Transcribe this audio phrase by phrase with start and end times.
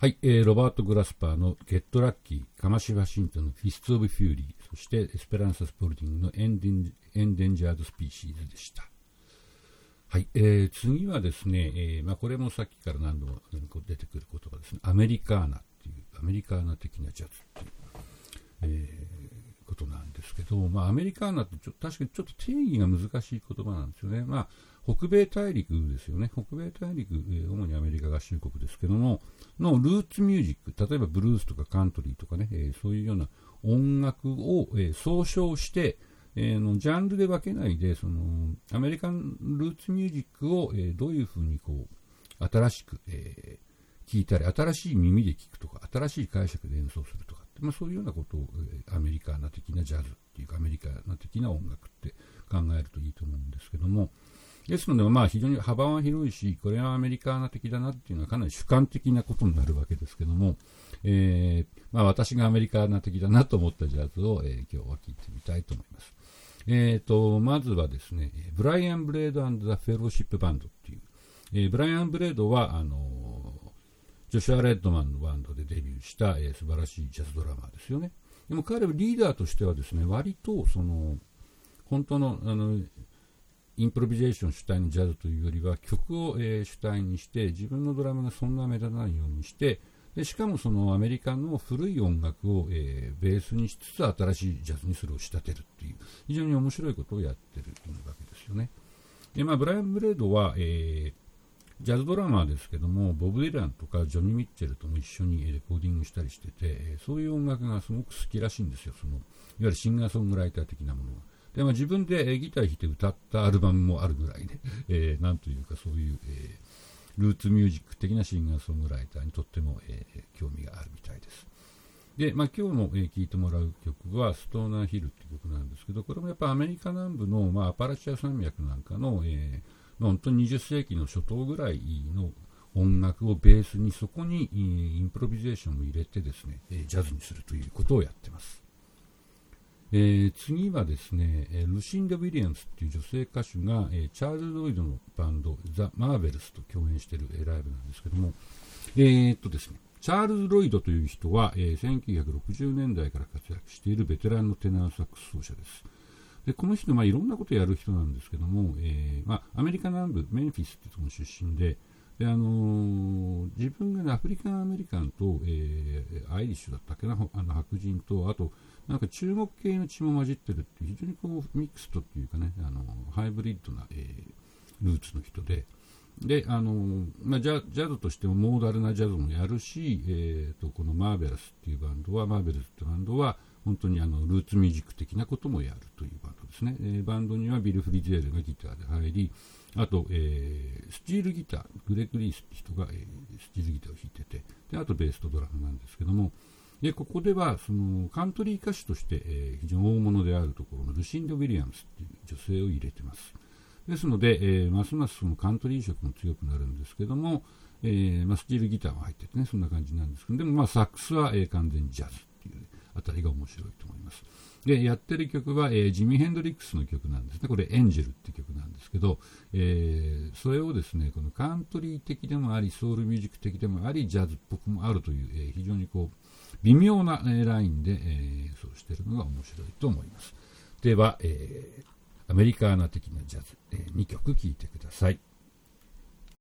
[0.00, 8.88] はい、えー、ロバート・グラスパーの Get Lucky、カマシ・ワシントンの Fist of Fury、そしてエスペランサ・スポルディングのエンデン Endangered Species でした。
[10.08, 13.42] はい、えー、次はですね、えーまあ、これもさっきから何度も
[13.86, 18.99] 出てくる言葉ですね、アメリカーナっていう、アメリカーナ的なジャズっていう、えー、
[20.56, 24.24] なんですけど、まあ、アメリカーナってちょ確かにちょっと定義が難しい言葉なんですよね。
[24.24, 24.48] まあ
[24.84, 26.30] 北米大陸ですよね。
[26.32, 29.20] 北米大陸、えー、主にアメリカ合衆国ですけども、
[29.58, 33.28] のルーツミュージック、例えばブルースとかカントリーとかね、えー、そういうような
[33.62, 35.98] 音楽を、えー、総称して、
[36.34, 41.86] えー、のジャンルで分けないで、そのアメリカンルーツミュージックを、え、どういうふうにこ
[42.40, 43.58] う新しく、え、
[44.06, 47.24] 聞いたり、新しい耳で聞くとか、新しい解釈で演奏する、
[47.60, 48.48] まあ、そういうようなことを、
[48.92, 52.14] アメリカナ的なジャズっていうか、アメリカナ的な音楽って
[52.50, 54.10] 考えるといいと思うんですけども、
[54.68, 60.56] ですので、まあ、非常に幅は広いし、これはアメリカ的だなっていうのはかなり主観的なことになるわけですけども、
[61.02, 66.14] えー、まあ、私がアメリカ的だなと思ったジャズを、えー、今日は聴いてみたいと思います。
[66.66, 71.00] えーと、まずはですね、ブライアン・ブレードザ・フェローシップ・バンドっていう、
[71.52, 72.96] えー、ブライアン・ブレードは、あの
[74.30, 78.12] ジョシュア・レッドマンのバンドでデビューした、えー、素晴らしいジャズドラマーですよね。
[78.48, 81.18] でも彼はリーダーとしてはですね、割とその、
[81.86, 82.78] 本当のあの
[83.76, 89.80] インプロビゼーション主体のジャズというよりは曲を、えー、主体にして自分のドラムがそんな目立たないようにして
[90.14, 97.72] でしかもそのアメリカの古い音楽を、えー、ベースにしつつ新しいジャズにそれを仕立てるっていう非常に面白いことをやってる
[98.06, 98.70] わけですよね。
[99.34, 101.19] でまあ、ブライアン・ブレードは、えー、
[101.82, 109.20] ジャズドラマーですけどもボブ・ディランとかジョニー・ミッチェルとも一緒にレコーディングしたりしててそういう音楽がすごく好きらしいんですよそのいわ
[109.60, 111.20] ゆるシンガーソングライター的なものが。
[111.54, 114.58] で、まあ、自分でギター弾いて歌ったアルバムもあるぐらいで、
[114.88, 121.46] えー、なんというかそういう、えー、ルーツミュージック的なシンガーソングライターにとっても、えー、興味があるみたいです。
[122.16, 131.80] で、まあ、今日も、えー、聴いてもらう曲はストーナーヒルっていう曲なんですけど、これもやっぱアメリカ南部の、まあ、アパラチア山脈なんかの、えー、本当に20世紀の初頭ぐらい
[132.14, 132.30] の
[132.74, 138.62] 音楽をベースにそこにインプロビゼーションを入れてですね、ジャズにするということをやってます。
[139.92, 148.32] えー、次はですね、ルシンダ・ウィリアムスっていう女性歌手が、チャールズ・ロイドのバンド、ザ・マーベルスと共演している、ライブなんですけども、
[148.96, 155.84] えー、っとですね、チャールズ・ロイドという人は、え、1960年代から活躍しているベテランのテナーサックス奏者です。
[156.46, 161.76] でこの人、まあ、いろんなことをやる人なんですけども、えーまあ、アメリカ南部メンフィスっていうところの出身で、
[162.20, 168.52] であのー、自分が、ね、アフリカンアメリカンと、えー、アイリッシュだったっけなあの白人とあと
[168.88, 175.64] なんか中国系の血も混じってるっていう非常にこうミックスとっていうかねあのハイブリッドな、えー、ルーツの人で
[176.20, 189.30] であの、まあ、ジャジャズとしてもモーダルなジャズもやるし、えーと、このマーベラスっていうバンドはマーベラスってバンドは本当にあのルーツミュージック的なこともやるというバですね、えー、バンドにはビル・フリゼールがギターで入り
[189.76, 196.32] あと、えー、スチールギターグレッグ・リースって人が、えー、スチールギターを弾いててであとベースとドラムなんですけども
[196.82, 203.34] でここではそのカントリー歌手として、え、非常に大物であるところのルシンド・ウィリアムスという女性を入れてます。
[203.86, 207.42] ですので、え、ますますそのカントリー色も強くなるんですけども、
[207.82, 212.29] えまあ、スチールギターも入っててね、そんな感じなんですけど、でもまあサックスは、え、完全にジャズ
[212.94, 214.22] あたりが面白いと思います。
[214.64, 217.48] で、やってる曲は、えー、ジミー・ヘンドリックスの曲なんですね。
[217.48, 219.18] これ、エンジェルって曲なんですけど、
[219.54, 226.16] えー、それをですね、このカントリー的でもあり、ソウルミュージック的でもあり、ジャズっぽくもあるという、えー、非常にこう、
[226.62, 230.34] 微妙な、えラインで、え演奏してるのが面白いと思います。
[230.82, 235.29] では、えー、アメリカーナ的なジャズ、え2曲聴いてください。